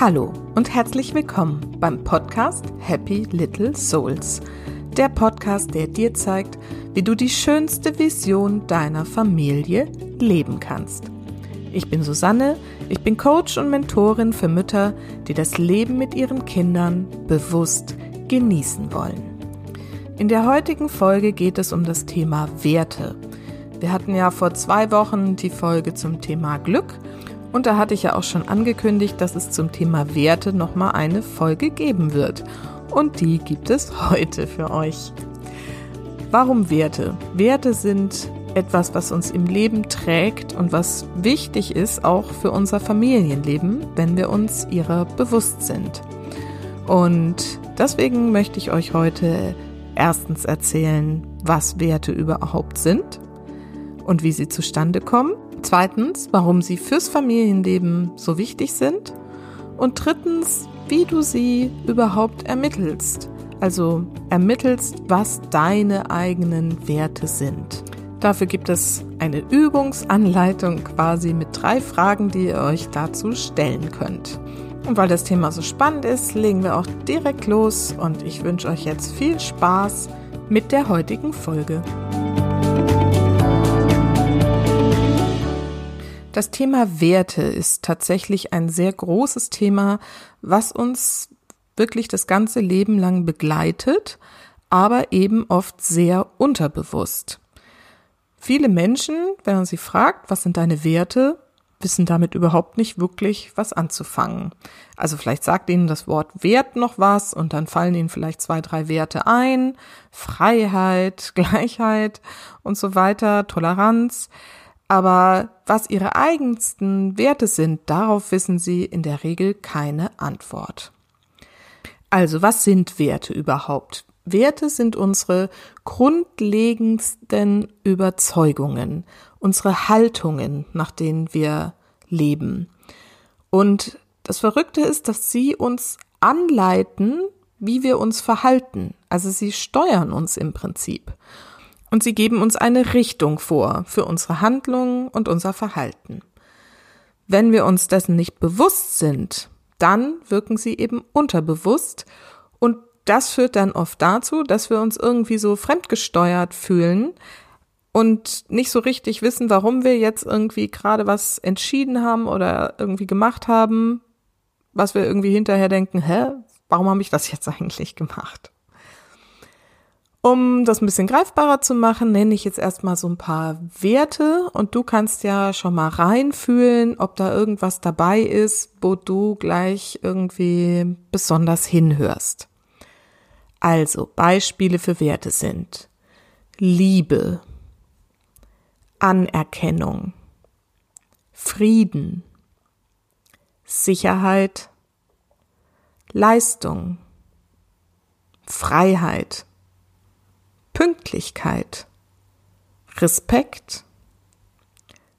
Hallo 0.00 0.32
und 0.54 0.72
herzlich 0.72 1.12
willkommen 1.12 1.60
beim 1.80 2.04
Podcast 2.04 2.66
Happy 2.78 3.26
Little 3.32 3.74
Souls. 3.74 4.40
Der 4.96 5.08
Podcast, 5.08 5.74
der 5.74 5.88
dir 5.88 6.14
zeigt, 6.14 6.56
wie 6.94 7.02
du 7.02 7.16
die 7.16 7.28
schönste 7.28 7.98
Vision 7.98 8.64
deiner 8.68 9.04
Familie 9.04 9.90
leben 10.20 10.60
kannst. 10.60 11.10
Ich 11.72 11.90
bin 11.90 12.04
Susanne, 12.04 12.56
ich 12.88 13.00
bin 13.00 13.16
Coach 13.16 13.58
und 13.58 13.70
Mentorin 13.70 14.32
für 14.32 14.46
Mütter, 14.46 14.94
die 15.26 15.34
das 15.34 15.58
Leben 15.58 15.98
mit 15.98 16.14
ihren 16.14 16.44
Kindern 16.44 17.08
bewusst 17.26 17.96
genießen 18.28 18.92
wollen. 18.92 19.20
In 20.16 20.28
der 20.28 20.46
heutigen 20.46 20.88
Folge 20.88 21.32
geht 21.32 21.58
es 21.58 21.72
um 21.72 21.82
das 21.82 22.06
Thema 22.06 22.48
Werte. 22.62 23.16
Wir 23.80 23.90
hatten 23.90 24.14
ja 24.14 24.30
vor 24.30 24.54
zwei 24.54 24.92
Wochen 24.92 25.34
die 25.34 25.50
Folge 25.50 25.92
zum 25.92 26.20
Thema 26.20 26.58
Glück 26.58 26.94
und 27.52 27.66
da 27.66 27.76
hatte 27.76 27.94
ich 27.94 28.02
ja 28.02 28.14
auch 28.14 28.22
schon 28.22 28.48
angekündigt, 28.48 29.20
dass 29.20 29.34
es 29.34 29.50
zum 29.50 29.72
Thema 29.72 30.14
Werte 30.14 30.52
nochmal 30.52 30.92
eine 30.92 31.22
Folge 31.22 31.70
geben 31.70 32.12
wird. 32.12 32.44
Und 32.90 33.20
die 33.20 33.38
gibt 33.38 33.70
es 33.70 34.10
heute 34.10 34.46
für 34.46 34.70
euch. 34.70 35.12
Warum 36.30 36.68
Werte? 36.70 37.16
Werte 37.34 37.72
sind 37.72 38.30
etwas, 38.54 38.94
was 38.94 39.12
uns 39.12 39.30
im 39.30 39.46
Leben 39.46 39.88
trägt 39.88 40.54
und 40.54 40.72
was 40.72 41.06
wichtig 41.16 41.74
ist 41.74 42.04
auch 42.04 42.30
für 42.32 42.50
unser 42.50 42.80
Familienleben, 42.80 43.86
wenn 43.96 44.16
wir 44.16 44.30
uns 44.30 44.66
ihrer 44.70 45.04
bewusst 45.04 45.62
sind. 45.62 46.02
Und 46.86 47.60
deswegen 47.78 48.32
möchte 48.32 48.58
ich 48.58 48.72
euch 48.72 48.94
heute 48.94 49.54
erstens 49.94 50.44
erzählen, 50.44 51.26
was 51.42 51.78
Werte 51.78 52.12
überhaupt 52.12 52.78
sind 52.78 53.20
und 54.04 54.22
wie 54.22 54.32
sie 54.32 54.48
zustande 54.48 55.00
kommen. 55.00 55.34
Zweitens, 55.62 56.28
warum 56.32 56.62
sie 56.62 56.76
fürs 56.76 57.08
Familienleben 57.08 58.12
so 58.16 58.38
wichtig 58.38 58.72
sind. 58.72 59.12
Und 59.76 60.04
drittens, 60.04 60.68
wie 60.88 61.04
du 61.04 61.22
sie 61.22 61.70
überhaupt 61.86 62.46
ermittelst. 62.48 63.28
Also 63.60 64.04
ermittelst, 64.30 64.96
was 65.08 65.40
deine 65.50 66.10
eigenen 66.10 66.88
Werte 66.88 67.26
sind. 67.26 67.84
Dafür 68.20 68.46
gibt 68.46 68.68
es 68.68 69.04
eine 69.20 69.38
Übungsanleitung 69.50 70.82
quasi 70.82 71.32
mit 71.32 71.48
drei 71.52 71.80
Fragen, 71.80 72.28
die 72.28 72.46
ihr 72.46 72.60
euch 72.60 72.88
dazu 72.88 73.32
stellen 73.32 73.90
könnt. 73.90 74.40
Und 74.86 74.96
weil 74.96 75.08
das 75.08 75.24
Thema 75.24 75.52
so 75.52 75.62
spannend 75.62 76.04
ist, 76.04 76.34
legen 76.34 76.62
wir 76.64 76.76
auch 76.76 76.86
direkt 77.06 77.46
los 77.46 77.94
und 77.98 78.22
ich 78.22 78.42
wünsche 78.42 78.68
euch 78.68 78.84
jetzt 78.84 79.12
viel 79.12 79.38
Spaß 79.38 80.08
mit 80.48 80.72
der 80.72 80.88
heutigen 80.88 81.32
Folge. 81.32 81.82
Das 86.38 86.52
Thema 86.52 87.00
Werte 87.00 87.42
ist 87.42 87.82
tatsächlich 87.82 88.52
ein 88.52 88.68
sehr 88.68 88.92
großes 88.92 89.50
Thema, 89.50 89.98
was 90.40 90.70
uns 90.70 91.30
wirklich 91.76 92.06
das 92.06 92.28
ganze 92.28 92.60
Leben 92.60 92.96
lang 92.96 93.24
begleitet, 93.24 94.20
aber 94.70 95.10
eben 95.10 95.46
oft 95.48 95.82
sehr 95.82 96.28
unterbewusst. 96.38 97.40
Viele 98.36 98.68
Menschen, 98.68 99.16
wenn 99.42 99.56
man 99.56 99.66
sie 99.66 99.78
fragt, 99.78 100.30
was 100.30 100.44
sind 100.44 100.56
deine 100.56 100.84
Werte, 100.84 101.40
wissen 101.80 102.06
damit 102.06 102.36
überhaupt 102.36 102.78
nicht 102.78 103.00
wirklich 103.00 103.50
was 103.56 103.72
anzufangen. 103.72 104.52
Also 104.96 105.16
vielleicht 105.16 105.42
sagt 105.42 105.68
ihnen 105.68 105.88
das 105.88 106.06
Wort 106.06 106.30
Wert 106.44 106.76
noch 106.76 106.98
was 106.98 107.34
und 107.34 107.52
dann 107.52 107.66
fallen 107.66 107.96
ihnen 107.96 108.10
vielleicht 108.10 108.40
zwei, 108.40 108.60
drei 108.60 108.86
Werte 108.86 109.26
ein. 109.26 109.76
Freiheit, 110.12 111.32
Gleichheit 111.34 112.20
und 112.62 112.78
so 112.78 112.94
weiter, 112.94 113.48
Toleranz. 113.48 114.28
Aber 114.88 115.50
was 115.66 115.90
ihre 115.90 116.16
eigensten 116.16 117.18
Werte 117.18 117.46
sind, 117.46 117.80
darauf 117.86 118.32
wissen 118.32 118.58
sie 118.58 118.84
in 118.84 119.02
der 119.02 119.22
Regel 119.22 119.52
keine 119.54 120.18
Antwort. 120.18 120.92
Also 122.10 122.40
was 122.40 122.64
sind 122.64 122.98
Werte 122.98 123.34
überhaupt? 123.34 124.06
Werte 124.24 124.70
sind 124.70 124.96
unsere 124.96 125.50
grundlegendsten 125.84 127.68
Überzeugungen, 127.84 129.04
unsere 129.38 129.88
Haltungen, 129.88 130.64
nach 130.72 130.90
denen 130.90 131.32
wir 131.32 131.74
leben. 132.08 132.68
Und 133.50 133.98
das 134.22 134.38
Verrückte 134.38 134.80
ist, 134.80 135.08
dass 135.08 135.30
sie 135.30 135.54
uns 135.54 135.98
anleiten, 136.20 137.20
wie 137.58 137.82
wir 137.82 137.98
uns 137.98 138.20
verhalten. 138.20 138.94
Also 139.08 139.30
sie 139.30 139.52
steuern 139.52 140.12
uns 140.12 140.36
im 140.36 140.52
Prinzip. 140.52 141.12
Und 141.90 142.02
sie 142.02 142.14
geben 142.14 142.42
uns 142.42 142.56
eine 142.56 142.94
Richtung 142.94 143.38
vor 143.38 143.84
für 143.86 144.04
unsere 144.04 144.40
Handlungen 144.40 145.08
und 145.08 145.28
unser 145.28 145.52
Verhalten. 145.52 146.20
Wenn 147.26 147.52
wir 147.52 147.64
uns 147.64 147.88
dessen 147.88 148.16
nicht 148.16 148.40
bewusst 148.40 148.98
sind, 148.98 149.50
dann 149.78 150.14
wirken 150.28 150.56
sie 150.56 150.76
eben 150.76 151.04
unterbewusst 151.12 152.04
und 152.58 152.78
das 153.04 153.30
führt 153.30 153.56
dann 153.56 153.72
oft 153.72 154.02
dazu, 154.02 154.42
dass 154.42 154.70
wir 154.70 154.80
uns 154.80 154.96
irgendwie 154.96 155.38
so 155.38 155.56
fremdgesteuert 155.56 156.52
fühlen 156.52 157.14
und 157.92 158.44
nicht 158.48 158.70
so 158.70 158.80
richtig 158.80 159.22
wissen, 159.22 159.50
warum 159.50 159.82
wir 159.82 159.98
jetzt 159.98 160.24
irgendwie 160.24 160.68
gerade 160.68 161.06
was 161.06 161.38
entschieden 161.38 162.02
haben 162.02 162.28
oder 162.28 162.74
irgendwie 162.78 163.06
gemacht 163.06 163.48
haben, 163.48 164.02
was 164.72 164.94
wir 164.94 165.04
irgendwie 165.04 165.32
hinterher 165.32 165.68
denken, 165.68 166.00
hä, 166.02 166.32
warum 166.68 166.88
habe 166.88 167.00
ich 167.00 167.10
das 167.10 167.30
jetzt 167.30 167.48
eigentlich 167.60 167.96
gemacht? 167.96 168.52
Um 170.30 170.66
das 170.66 170.82
ein 170.82 170.86
bisschen 170.86 171.06
greifbarer 171.06 171.62
zu 171.62 171.74
machen, 171.74 172.12
nenne 172.12 172.34
ich 172.34 172.44
jetzt 172.44 172.58
erstmal 172.58 172.96
so 172.96 173.08
ein 173.08 173.16
paar 173.16 173.62
Werte 173.80 174.50
und 174.52 174.74
du 174.74 174.82
kannst 174.82 175.24
ja 175.24 175.54
schon 175.54 175.74
mal 175.74 175.88
reinfühlen, 175.88 176.98
ob 176.98 177.16
da 177.16 177.32
irgendwas 177.32 177.80
dabei 177.80 178.20
ist, 178.20 178.74
wo 178.82 178.94
du 178.94 179.36
gleich 179.36 180.00
irgendwie 180.02 180.96
besonders 181.10 181.64
hinhörst. 181.64 182.46
Also 183.58 184.10
Beispiele 184.14 184.78
für 184.78 185.00
Werte 185.00 185.30
sind 185.30 185.88
Liebe, 186.58 187.40
Anerkennung, 188.98 190.12
Frieden, 191.32 192.22
Sicherheit, 193.64 194.68
Leistung, 196.12 196.98
Freiheit, 198.46 199.46
Pünktlichkeit, 200.78 201.88
Respekt, 202.98 203.82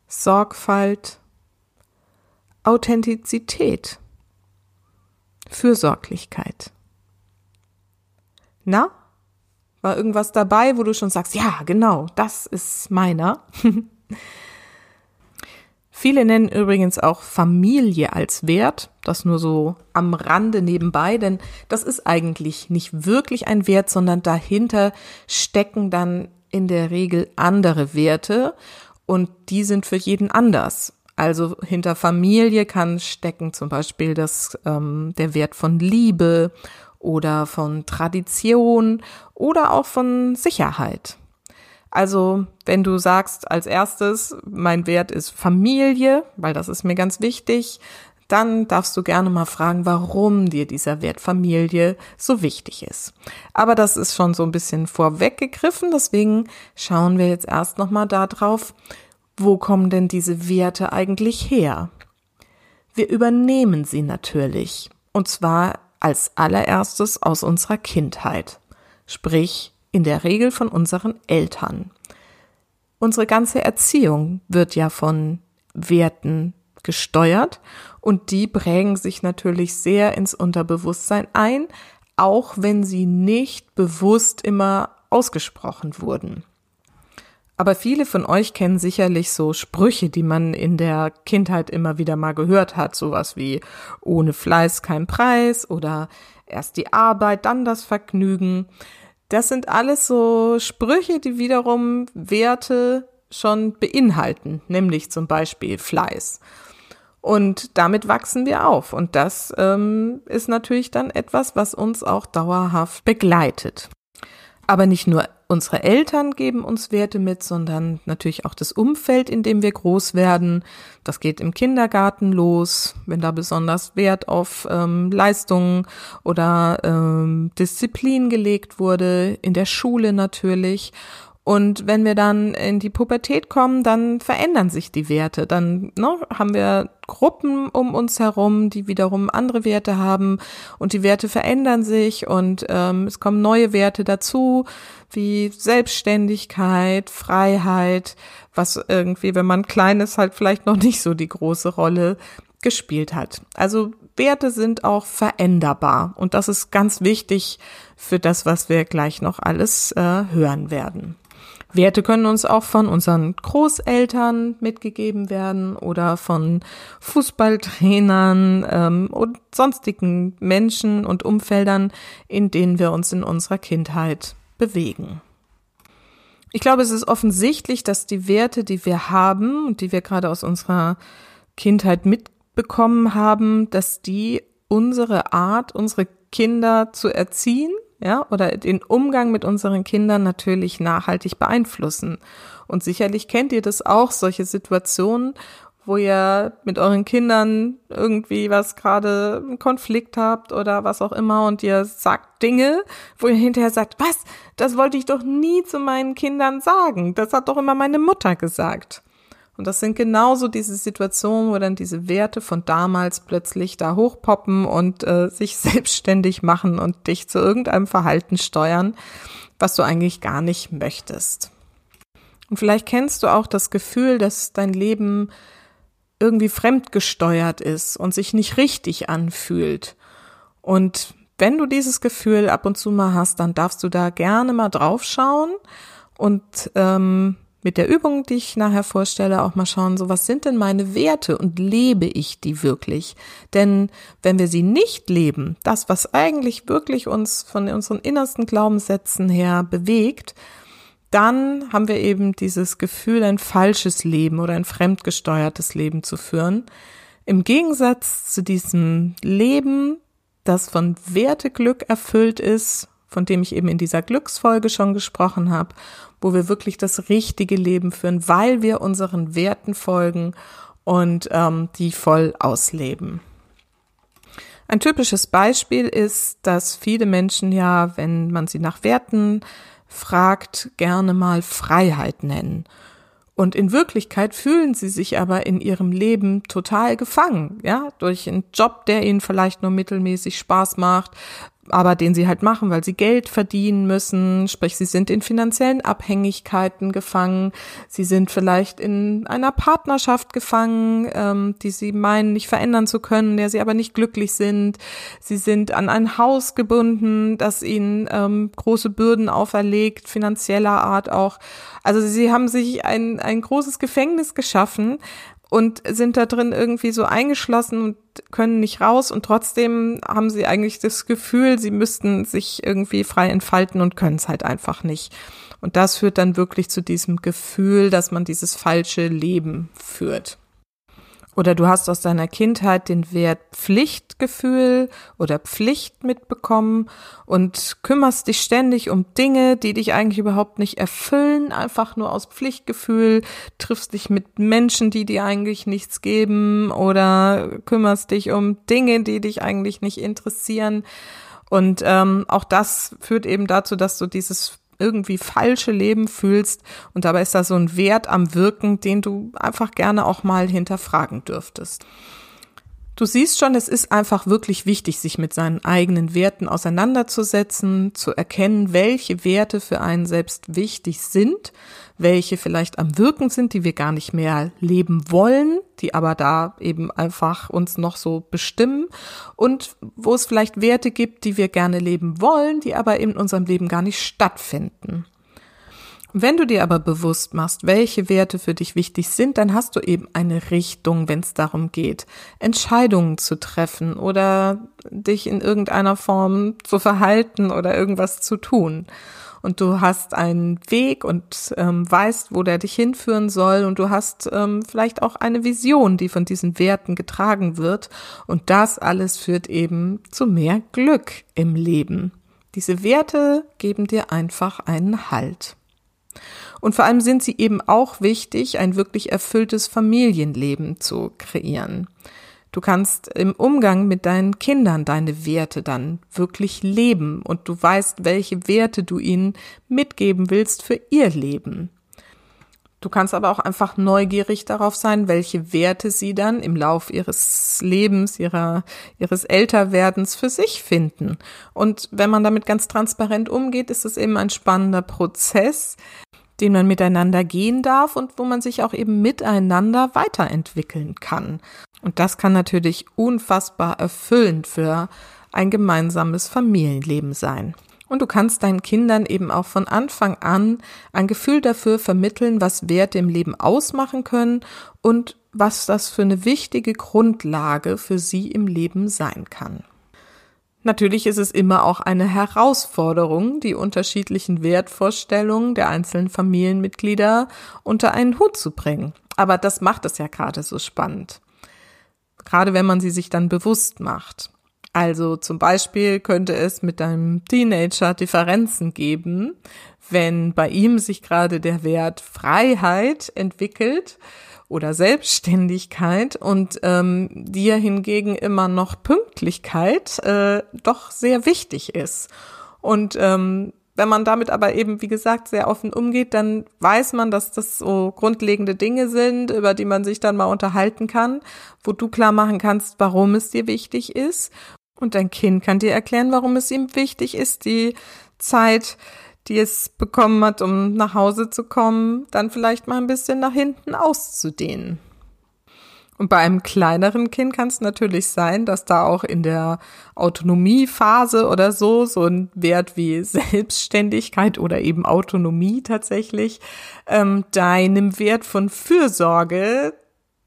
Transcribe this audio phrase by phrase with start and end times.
[0.07, 1.19] Sorgfalt,
[2.63, 3.99] Authentizität,
[5.49, 6.71] Fürsorglichkeit.
[8.63, 8.89] Na?
[9.81, 13.45] War irgendwas dabei, wo du schon sagst, ja, genau, das ist meiner?
[16.01, 21.83] Viele nennen übrigens auch Familie als Wert, das nur so am Rande nebenbei, denn das
[21.83, 24.93] ist eigentlich nicht wirklich ein Wert, sondern dahinter
[25.27, 28.53] stecken dann in der Regel andere Werte
[29.07, 30.93] und die sind für jeden anders.
[31.17, 36.53] Also hinter Familie kann stecken zum Beispiel das, ähm, der Wert von Liebe
[36.97, 41.18] oder von Tradition oder auch von Sicherheit.
[41.91, 47.19] Also, wenn du sagst als erstes, mein Wert ist Familie, weil das ist mir ganz
[47.19, 47.79] wichtig,
[48.27, 53.13] dann darfst du gerne mal fragen, warum dir dieser Wert Familie so wichtig ist.
[53.53, 58.75] Aber das ist schon so ein bisschen vorweggegriffen, deswegen schauen wir jetzt erst nochmal darauf,
[59.35, 61.89] wo kommen denn diese Werte eigentlich her?
[62.93, 64.91] Wir übernehmen sie natürlich.
[65.11, 68.59] Und zwar als allererstes aus unserer Kindheit,
[69.07, 71.91] sprich in der Regel von unseren Eltern.
[72.99, 75.39] Unsere ganze Erziehung wird ja von
[75.73, 76.53] Werten
[76.83, 77.59] gesteuert
[78.01, 81.67] und die prägen sich natürlich sehr ins Unterbewusstsein ein,
[82.17, 86.43] auch wenn sie nicht bewusst immer ausgesprochen wurden.
[87.59, 92.15] Aber viele von euch kennen sicherlich so Sprüche, die man in der Kindheit immer wieder
[92.15, 93.59] mal gehört hat, sowas wie
[93.99, 96.07] ohne Fleiß kein Preis oder
[96.45, 98.67] erst die Arbeit, dann das Vergnügen.
[99.29, 106.39] Das sind alles so Sprüche, die wiederum Werte schon beinhalten, nämlich zum Beispiel Fleiß.
[107.21, 108.93] Und damit wachsen wir auf.
[108.93, 113.89] Und das ähm, ist natürlich dann etwas, was uns auch dauerhaft begleitet.
[114.67, 119.41] Aber nicht nur unsere Eltern geben uns Werte mit, sondern natürlich auch das Umfeld, in
[119.41, 120.63] dem wir groß werden.
[121.03, 125.87] Das geht im Kindergarten los, wenn da besonders Wert auf ähm, Leistungen
[126.23, 130.93] oder ähm, Disziplin gelegt wurde, in der Schule natürlich.
[131.49, 135.47] Und wenn wir dann in die Pubertät kommen, dann verändern sich die Werte.
[135.47, 140.37] Dann ne, haben wir Gruppen um uns herum, die wiederum andere Werte haben
[140.77, 144.65] und die Werte verändern sich und ähm, es kommen neue Werte dazu,
[145.09, 148.15] wie Selbstständigkeit, Freiheit,
[148.53, 152.17] was irgendwie, wenn man klein ist, halt vielleicht noch nicht so die große Rolle
[152.61, 153.41] gespielt hat.
[153.55, 157.57] Also Werte sind auch veränderbar und das ist ganz wichtig
[157.95, 161.15] für das, was wir gleich noch alles äh, hören werden.
[161.71, 166.61] Werte können uns auch von unseren Großeltern mitgegeben werden oder von
[166.99, 171.91] Fußballtrainern ähm, und sonstigen Menschen und Umfeldern,
[172.27, 175.21] in denen wir uns in unserer Kindheit bewegen.
[176.51, 180.29] Ich glaube, es ist offensichtlich, dass die Werte, die wir haben und die wir gerade
[180.29, 180.97] aus unserer
[181.55, 189.31] Kindheit mitbekommen haben, dass die unsere Art, unsere Kinder zu erziehen ja, oder den Umgang
[189.31, 192.17] mit unseren Kindern natürlich nachhaltig beeinflussen.
[192.67, 195.33] Und sicherlich kennt ihr das auch, solche Situationen,
[195.85, 201.47] wo ihr mit euren Kindern irgendwie was gerade einen Konflikt habt oder was auch immer
[201.47, 202.83] und ihr sagt Dinge,
[203.17, 204.19] wo ihr hinterher sagt, was,
[204.55, 207.15] das wollte ich doch nie zu meinen Kindern sagen.
[207.15, 209.01] Das hat doch immer meine Mutter gesagt.
[209.59, 214.63] Und das sind genauso diese Situationen, wo dann diese Werte von damals plötzlich da hochpoppen
[214.63, 218.95] und äh, sich selbstständig machen und dich zu irgendeinem Verhalten steuern,
[219.59, 221.51] was du eigentlich gar nicht möchtest.
[222.49, 225.29] Und vielleicht kennst du auch das Gefühl, dass dein Leben
[226.21, 229.97] irgendwie fremdgesteuert ist und sich nicht richtig anfühlt.
[230.61, 234.53] Und wenn du dieses Gefühl ab und zu mal hast, dann darfst du da gerne
[234.53, 235.51] mal draufschauen
[236.17, 240.45] und ähm, mit der Übung, die ich nachher vorstelle, auch mal schauen, so was sind
[240.45, 243.15] denn meine Werte und lebe ich die wirklich?
[243.53, 243.89] Denn
[244.23, 249.63] wenn wir sie nicht leben, das, was eigentlich wirklich uns von unseren innersten Glaubenssätzen her
[249.63, 250.35] bewegt,
[251.11, 256.65] dann haben wir eben dieses Gefühl, ein falsches Leben oder ein fremdgesteuertes Leben zu führen.
[257.25, 259.97] Im Gegensatz zu diesem Leben,
[260.43, 265.73] das von Werteglück erfüllt ist, von dem ich eben in dieser Glücksfolge schon gesprochen habe
[266.21, 270.33] wo wir wirklich das richtige Leben führen, weil wir unseren Werten folgen
[270.83, 273.21] und ähm, die voll ausleben.
[274.67, 279.41] Ein typisches Beispiel ist, dass viele Menschen ja, wenn man sie nach Werten
[279.87, 282.65] fragt, gerne mal Freiheit nennen.
[283.33, 288.43] Und in Wirklichkeit fühlen sie sich aber in ihrem Leben total gefangen, ja, durch einen
[288.53, 291.11] Job, der ihnen vielleicht nur mittelmäßig Spaß macht,
[291.71, 295.81] aber den sie halt machen, weil sie Geld verdienen müssen, sprich sie sind in finanziellen
[295.81, 297.51] Abhängigkeiten gefangen,
[297.87, 303.37] sie sind vielleicht in einer Partnerschaft gefangen, ähm, die sie meinen nicht verändern zu können,
[303.37, 304.77] der sie aber nicht glücklich sind,
[305.19, 311.39] sie sind an ein Haus gebunden, das ihnen ähm, große Bürden auferlegt, finanzieller Art auch.
[311.83, 314.99] Also sie haben sich ein, ein großes Gefängnis geschaffen,
[315.49, 317.97] und sind da drin irgendwie so eingeschlossen und
[318.31, 323.29] können nicht raus und trotzdem haben sie eigentlich das Gefühl, sie müssten sich irgendwie frei
[323.29, 325.15] entfalten und können es halt einfach nicht.
[325.61, 330.37] Und das führt dann wirklich zu diesem Gefühl, dass man dieses falsche Leben führt.
[331.39, 336.89] Oder du hast aus deiner Kindheit den Wert Pflichtgefühl oder Pflicht mitbekommen
[337.25, 342.25] und kümmerst dich ständig um Dinge, die dich eigentlich überhaupt nicht erfüllen, einfach nur aus
[342.25, 343.21] Pflichtgefühl,
[343.57, 349.21] triffst dich mit Menschen, die dir eigentlich nichts geben oder kümmerst dich um Dinge, die
[349.21, 350.83] dich eigentlich nicht interessieren.
[351.49, 357.05] Und ähm, auch das führt eben dazu, dass du dieses irgendwie falsche Leben fühlst und
[357.05, 361.23] dabei ist da so ein Wert am Wirken, den du einfach gerne auch mal hinterfragen
[361.25, 361.85] dürftest.
[362.99, 368.13] Du siehst schon, es ist einfach wirklich wichtig, sich mit seinen eigenen Werten auseinanderzusetzen, zu
[368.13, 371.53] erkennen, welche Werte für einen selbst wichtig sind,
[371.97, 376.57] welche vielleicht am Wirken sind, die wir gar nicht mehr leben wollen, die aber da
[376.59, 378.87] eben einfach uns noch so bestimmen
[379.37, 383.45] und wo es vielleicht Werte gibt, die wir gerne leben wollen, die aber in unserem
[383.45, 385.05] Leben gar nicht stattfinden.
[386.11, 389.79] Wenn du dir aber bewusst machst, welche Werte für dich wichtig sind, dann hast du
[389.79, 392.07] eben eine Richtung, wenn es darum geht,
[392.39, 394.57] Entscheidungen zu treffen oder
[394.89, 398.87] dich in irgendeiner Form zu verhalten oder irgendwas zu tun.
[399.41, 403.89] Und du hast einen Weg und ähm, weißt, wo der dich hinführen soll und du
[403.89, 407.89] hast ähm, vielleicht auch eine Vision, die von diesen Werten getragen wird.
[408.27, 412.11] Und das alles führt eben zu mehr Glück im Leben.
[412.55, 415.55] Diese Werte geben dir einfach einen Halt.
[416.61, 421.87] Und vor allem sind sie eben auch wichtig, ein wirklich erfülltes Familienleben zu kreieren.
[422.51, 428.03] Du kannst im Umgang mit deinen Kindern deine Werte dann wirklich leben und du weißt,
[428.03, 429.33] welche Werte du ihnen
[429.67, 431.69] mitgeben willst für ihr Leben.
[432.81, 437.59] Du kannst aber auch einfach neugierig darauf sein, welche Werte sie dann im Lauf ihres
[437.61, 438.63] Lebens, ihrer,
[438.97, 441.17] ihres Älterwerdens für sich finden.
[441.53, 445.75] Und wenn man damit ganz transparent umgeht, ist es eben ein spannender Prozess,
[446.41, 451.39] den man miteinander gehen darf und wo man sich auch eben miteinander weiterentwickeln kann.
[451.81, 454.89] Und das kann natürlich unfassbar erfüllend für
[455.31, 457.55] ein gemeinsames Familienleben sein.
[457.87, 460.59] Und du kannst deinen Kindern eben auch von Anfang an
[460.93, 464.41] ein Gefühl dafür vermitteln, was Werte im Leben ausmachen können
[464.81, 469.63] und was das für eine wichtige Grundlage für sie im Leben sein kann.
[470.63, 477.29] Natürlich ist es immer auch eine Herausforderung, die unterschiedlichen Wertvorstellungen der einzelnen Familienmitglieder
[477.63, 478.93] unter einen Hut zu bringen.
[479.15, 481.21] Aber das macht es ja gerade so spannend.
[482.25, 484.31] Gerade wenn man sie sich dann bewusst macht.
[484.73, 489.35] Also zum Beispiel könnte es mit einem Teenager Differenzen geben,
[489.89, 493.97] wenn bei ihm sich gerade der Wert Freiheit entwickelt
[494.49, 502.09] oder Selbstständigkeit und ähm, dir hingegen immer noch Pünktlichkeit äh, doch sehr wichtig ist.
[502.59, 507.11] Und ähm, wenn man damit aber eben, wie gesagt, sehr offen umgeht, dann weiß man,
[507.11, 511.21] dass das so grundlegende Dinge sind, über die man sich dann mal unterhalten kann,
[511.63, 514.33] wo du klar machen kannst, warum es dir wichtig ist.
[514.77, 517.75] Und dein Kind kann dir erklären, warum es ihm wichtig ist, die
[518.17, 518.77] Zeit
[519.29, 523.31] die es bekommen hat, um nach Hause zu kommen, dann vielleicht mal ein bisschen nach
[523.31, 524.79] hinten auszudehnen.
[525.99, 529.59] Und bei einem kleineren Kind kann es natürlich sein, dass da auch in der
[529.95, 536.39] Autonomiephase oder so so ein Wert wie Selbstständigkeit oder eben Autonomie tatsächlich
[536.87, 539.73] ähm, deinem Wert von Fürsorge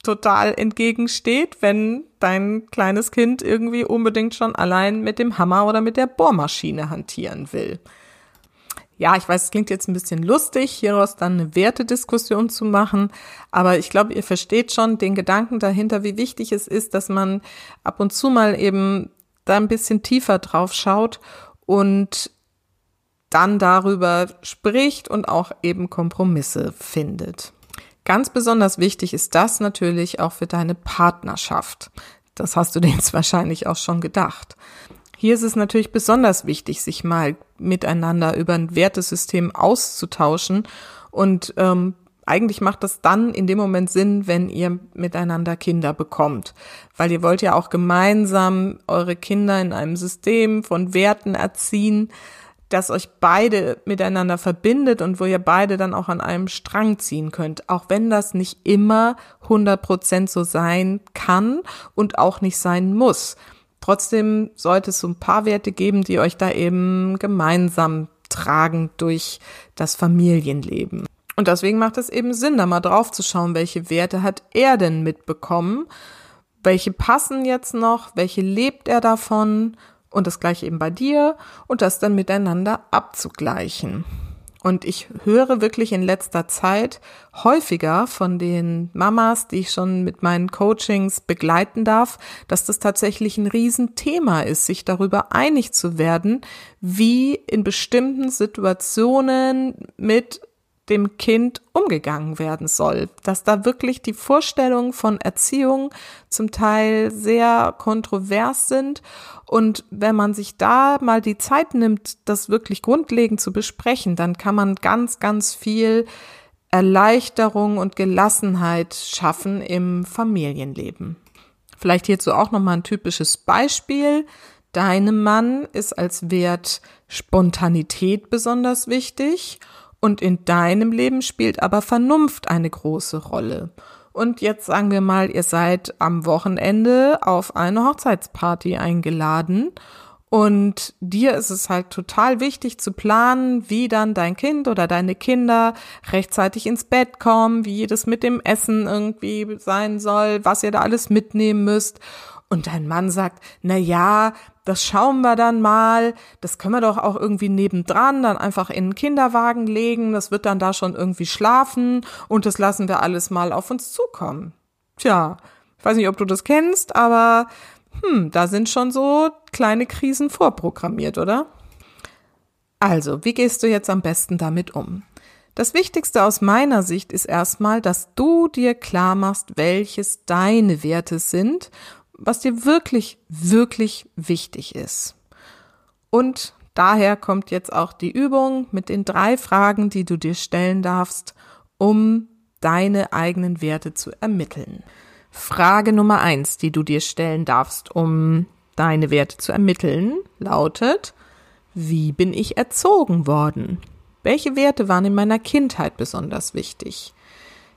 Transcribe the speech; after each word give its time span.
total 0.04 0.52
entgegensteht, 0.56 1.58
wenn 1.60 2.04
dein 2.20 2.66
kleines 2.70 3.10
Kind 3.10 3.40
irgendwie 3.40 3.84
unbedingt 3.84 4.34
schon 4.34 4.54
allein 4.54 5.00
mit 5.00 5.18
dem 5.18 5.38
Hammer 5.38 5.66
oder 5.66 5.80
mit 5.80 5.96
der 5.96 6.06
Bohrmaschine 6.06 6.90
hantieren 6.90 7.48
will 7.52 7.80
ja, 9.02 9.16
ich 9.16 9.28
weiß, 9.28 9.42
es 9.42 9.50
klingt 9.50 9.68
jetzt 9.68 9.88
ein 9.88 9.94
bisschen 9.94 10.22
lustig, 10.22 10.70
hieraus 10.70 11.16
dann 11.16 11.32
eine 11.32 11.56
Wertediskussion 11.56 12.48
zu 12.48 12.64
machen, 12.64 13.10
aber 13.50 13.76
ich 13.76 13.90
glaube, 13.90 14.12
ihr 14.12 14.22
versteht 14.22 14.70
schon 14.70 14.96
den 14.96 15.16
Gedanken 15.16 15.58
dahinter, 15.58 16.04
wie 16.04 16.16
wichtig 16.16 16.52
es 16.52 16.68
ist, 16.68 16.94
dass 16.94 17.08
man 17.08 17.42
ab 17.82 17.98
und 17.98 18.12
zu 18.12 18.30
mal 18.30 18.56
eben 18.56 19.10
da 19.44 19.56
ein 19.56 19.66
bisschen 19.66 20.04
tiefer 20.04 20.38
drauf 20.38 20.72
schaut 20.72 21.18
und 21.66 22.30
dann 23.28 23.58
darüber 23.58 24.28
spricht 24.42 25.08
und 25.08 25.26
auch 25.28 25.50
eben 25.64 25.90
Kompromisse 25.90 26.72
findet. 26.78 27.52
Ganz 28.04 28.30
besonders 28.30 28.78
wichtig 28.78 29.14
ist 29.14 29.34
das 29.34 29.58
natürlich 29.58 30.20
auch 30.20 30.30
für 30.30 30.46
deine 30.46 30.76
Partnerschaft. 30.76 31.90
Das 32.36 32.54
hast 32.54 32.76
du 32.76 32.80
dir 32.80 32.90
jetzt 32.90 33.12
wahrscheinlich 33.14 33.66
auch 33.66 33.76
schon 33.76 34.00
gedacht. 34.00 34.56
Hier 35.22 35.34
ist 35.34 35.42
es 35.42 35.54
natürlich 35.54 35.92
besonders 35.92 36.46
wichtig, 36.46 36.82
sich 36.82 37.04
mal 37.04 37.36
miteinander 37.56 38.36
über 38.36 38.54
ein 38.54 38.74
Wertesystem 38.74 39.54
auszutauschen. 39.54 40.64
Und 41.12 41.54
ähm, 41.58 41.94
eigentlich 42.26 42.60
macht 42.60 42.82
das 42.82 43.02
dann 43.02 43.32
in 43.32 43.46
dem 43.46 43.56
Moment 43.56 43.88
Sinn, 43.88 44.26
wenn 44.26 44.48
ihr 44.48 44.80
miteinander 44.94 45.54
Kinder 45.54 45.92
bekommt, 45.92 46.54
weil 46.96 47.12
ihr 47.12 47.22
wollt 47.22 47.40
ja 47.40 47.54
auch 47.54 47.70
gemeinsam 47.70 48.80
eure 48.88 49.14
Kinder 49.14 49.60
in 49.60 49.72
einem 49.72 49.94
System 49.94 50.64
von 50.64 50.92
Werten 50.92 51.36
erziehen, 51.36 52.08
das 52.68 52.90
euch 52.90 53.08
beide 53.20 53.80
miteinander 53.84 54.38
verbindet 54.38 55.02
und 55.02 55.20
wo 55.20 55.24
ihr 55.24 55.38
beide 55.38 55.76
dann 55.76 55.94
auch 55.94 56.08
an 56.08 56.20
einem 56.20 56.48
Strang 56.48 56.98
ziehen 56.98 57.30
könnt, 57.30 57.68
auch 57.68 57.84
wenn 57.86 58.10
das 58.10 58.34
nicht 58.34 58.58
immer 58.64 59.14
100 59.42 59.80
Prozent 59.80 60.30
so 60.30 60.42
sein 60.42 60.98
kann 61.14 61.60
und 61.94 62.18
auch 62.18 62.40
nicht 62.40 62.58
sein 62.58 62.92
muss. 62.92 63.36
Trotzdem 63.82 64.50
sollte 64.54 64.90
es 64.90 65.00
so 65.00 65.08
ein 65.08 65.16
paar 65.16 65.44
Werte 65.44 65.72
geben, 65.72 66.04
die 66.04 66.20
euch 66.20 66.38
da 66.38 66.50
eben 66.50 67.18
gemeinsam 67.18 68.08
tragen 68.30 68.90
durch 68.96 69.40
das 69.74 69.96
Familienleben. 69.96 71.04
Und 71.34 71.48
deswegen 71.48 71.78
macht 71.78 71.98
es 71.98 72.08
eben 72.08 72.32
Sinn, 72.32 72.56
da 72.56 72.64
mal 72.64 72.80
drauf 72.80 73.10
zu 73.10 73.22
schauen, 73.22 73.54
welche 73.54 73.90
Werte 73.90 74.22
hat 74.22 74.44
er 74.52 74.76
denn 74.76 75.02
mitbekommen, 75.02 75.86
welche 76.62 76.92
passen 76.92 77.44
jetzt 77.44 77.74
noch, 77.74 78.14
welche 78.14 78.40
lebt 78.40 78.86
er 78.86 79.00
davon 79.00 79.76
und 80.10 80.28
das 80.28 80.38
gleiche 80.38 80.66
eben 80.66 80.78
bei 80.78 80.90
dir 80.90 81.36
und 81.66 81.82
das 81.82 81.98
dann 81.98 82.14
miteinander 82.14 82.84
abzugleichen. 82.92 84.04
Und 84.62 84.84
ich 84.84 85.08
höre 85.24 85.60
wirklich 85.60 85.92
in 85.92 86.02
letzter 86.02 86.46
Zeit 86.46 87.00
häufiger 87.42 88.06
von 88.06 88.38
den 88.38 88.90
Mamas, 88.92 89.48
die 89.48 89.58
ich 89.58 89.70
schon 89.72 90.04
mit 90.04 90.22
meinen 90.22 90.50
Coachings 90.50 91.20
begleiten 91.20 91.84
darf, 91.84 92.18
dass 92.46 92.64
das 92.64 92.78
tatsächlich 92.78 93.38
ein 93.38 93.48
Riesenthema 93.48 94.42
ist, 94.42 94.66
sich 94.66 94.84
darüber 94.84 95.32
einig 95.32 95.72
zu 95.72 95.98
werden, 95.98 96.42
wie 96.80 97.34
in 97.34 97.64
bestimmten 97.64 98.30
Situationen 98.30 99.74
mit 99.96 100.40
dem 100.92 101.16
Kind 101.16 101.62
umgegangen 101.72 102.38
werden 102.38 102.68
soll. 102.68 103.08
Dass 103.22 103.44
da 103.44 103.64
wirklich 103.64 104.02
die 104.02 104.12
Vorstellungen 104.12 104.92
von 104.92 105.20
Erziehung 105.20 105.90
zum 106.28 106.50
Teil 106.50 107.10
sehr 107.10 107.74
kontrovers 107.78 108.68
sind. 108.68 109.02
Und 109.46 109.84
wenn 109.90 110.14
man 110.14 110.34
sich 110.34 110.56
da 110.56 110.98
mal 111.00 111.20
die 111.20 111.38
Zeit 111.38 111.74
nimmt, 111.74 112.28
das 112.28 112.48
wirklich 112.48 112.82
grundlegend 112.82 113.40
zu 113.40 113.52
besprechen, 113.52 114.16
dann 114.16 114.36
kann 114.36 114.54
man 114.54 114.74
ganz, 114.76 115.18
ganz 115.18 115.54
viel 115.54 116.06
Erleichterung 116.70 117.78
und 117.78 117.96
Gelassenheit 117.96 118.94
schaffen 118.94 119.60
im 119.60 120.04
Familienleben. 120.04 121.16
Vielleicht 121.78 122.06
hierzu 122.06 122.32
auch 122.32 122.50
nochmal 122.50 122.76
ein 122.78 122.82
typisches 122.82 123.36
Beispiel. 123.36 124.26
Deinem 124.72 125.22
Mann 125.22 125.68
ist 125.72 125.98
als 125.98 126.30
Wert 126.30 126.80
Spontanität 127.08 128.30
besonders 128.30 128.88
wichtig 128.88 129.60
und 130.02 130.20
in 130.20 130.44
deinem 130.44 130.92
Leben 130.92 131.22
spielt 131.22 131.62
aber 131.62 131.80
Vernunft 131.80 132.50
eine 132.50 132.68
große 132.68 133.16
Rolle. 133.16 133.70
Und 134.12 134.42
jetzt 134.42 134.66
sagen 134.66 134.90
wir 134.90 135.00
mal, 135.00 135.30
ihr 135.30 135.44
seid 135.44 135.94
am 135.98 136.26
Wochenende 136.26 137.20
auf 137.22 137.56
eine 137.56 137.86
Hochzeitsparty 137.86 138.76
eingeladen 138.76 139.72
Und 140.34 140.94
dir 141.00 141.34
ist 141.34 141.50
es 141.50 141.68
halt 141.68 141.90
total 141.90 142.40
wichtig 142.40 142.80
zu 142.80 142.92
planen, 142.92 143.68
wie 143.68 143.86
dann 143.86 144.14
dein 144.14 144.34
Kind 144.34 144.66
oder 144.66 144.86
deine 144.86 145.14
Kinder 145.14 145.74
rechtzeitig 146.10 146.66
ins 146.66 146.84
Bett 146.84 147.20
kommen, 147.20 147.66
wie 147.66 147.86
das 147.86 148.06
mit 148.06 148.22
dem 148.22 148.40
Essen 148.40 148.86
irgendwie 148.86 149.58
sein 149.58 150.00
soll, 150.00 150.42
was 150.42 150.62
ihr 150.62 150.70
da 150.70 150.80
alles 150.80 151.10
mitnehmen 151.10 151.64
müsst. 151.64 152.00
Und 152.52 152.66
dein 152.66 152.86
Mann 152.86 153.10
sagt, 153.10 153.42
na 153.62 153.78
ja, 153.78 154.34
das 154.66 154.84
schauen 154.84 155.22
wir 155.22 155.36
dann 155.36 155.62
mal, 155.62 156.12
das 156.42 156.58
können 156.58 156.74
wir 156.74 156.82
doch 156.82 156.98
auch 156.98 157.16
irgendwie 157.16 157.48
nebendran 157.48 158.22
dann 158.22 158.36
einfach 158.36 158.68
in 158.68 158.90
den 158.90 158.94
Kinderwagen 158.94 159.66
legen, 159.66 160.12
das 160.12 160.30
wird 160.30 160.44
dann 160.44 160.58
da 160.58 160.74
schon 160.74 160.94
irgendwie 160.94 161.24
schlafen 161.24 162.04
und 162.28 162.44
das 162.44 162.58
lassen 162.58 162.88
wir 162.88 163.02
alles 163.02 163.30
mal 163.30 163.54
auf 163.54 163.70
uns 163.70 163.92
zukommen. 163.92 164.52
Tja, 164.98 165.38
ich 165.78 165.84
weiß 165.86 165.96
nicht, 165.96 166.08
ob 166.08 166.18
du 166.18 166.26
das 166.26 166.44
kennst, 166.44 166.94
aber 166.94 167.46
hm, 168.02 168.30
da 168.30 168.46
sind 168.46 168.68
schon 168.68 168.90
so 168.90 169.30
kleine 169.52 169.86
Krisen 169.86 170.28
vorprogrammiert, 170.28 171.16
oder? 171.16 171.46
Also, 172.80 173.24
wie 173.24 173.32
gehst 173.32 173.62
du 173.62 173.66
jetzt 173.66 173.88
am 173.88 174.02
besten 174.02 174.36
damit 174.36 174.74
um? 174.74 175.04
Das 175.54 175.72
Wichtigste 175.74 176.22
aus 176.24 176.40
meiner 176.40 176.82
Sicht 176.82 177.12
ist 177.12 177.26
erstmal, 177.26 177.82
dass 177.82 178.14
du 178.14 178.48
dir 178.48 178.74
klar 178.74 179.14
machst, 179.14 179.56
welches 179.56 180.24
deine 180.24 180.82
Werte 180.82 181.18
sind, 181.18 181.70
was 182.24 182.40
dir 182.40 182.64
wirklich, 182.64 183.18
wirklich 183.28 184.08
wichtig 184.16 184.74
ist. 184.74 185.16
Und 186.10 186.54
daher 186.74 187.16
kommt 187.16 187.50
jetzt 187.50 187.72
auch 187.72 187.92
die 187.92 188.10
Übung 188.10 188.68
mit 188.70 188.88
den 188.88 189.04
drei 189.04 189.36
Fragen, 189.36 189.90
die 189.90 190.04
du 190.04 190.16
dir 190.16 190.34
stellen 190.34 190.82
darfst, 190.82 191.34
um 191.78 192.28
deine 192.60 193.12
eigenen 193.12 193.60
Werte 193.60 193.92
zu 193.92 194.12
ermitteln. 194.20 194.84
Frage 195.30 195.92
Nummer 195.92 196.20
eins, 196.20 196.58
die 196.58 196.70
du 196.70 196.82
dir 196.82 197.00
stellen 197.00 197.44
darfst, 197.44 197.90
um 197.90 198.46
deine 198.76 199.10
Werte 199.10 199.38
zu 199.38 199.50
ermitteln, 199.50 200.18
lautet, 200.38 201.14
wie 201.74 202.12
bin 202.12 202.32
ich 202.34 202.56
erzogen 202.56 203.26
worden? 203.26 203.78
Welche 204.22 204.54
Werte 204.54 204.88
waren 204.88 205.06
in 205.06 205.14
meiner 205.14 205.38
Kindheit 205.38 205.96
besonders 205.96 206.54
wichtig? 206.54 207.14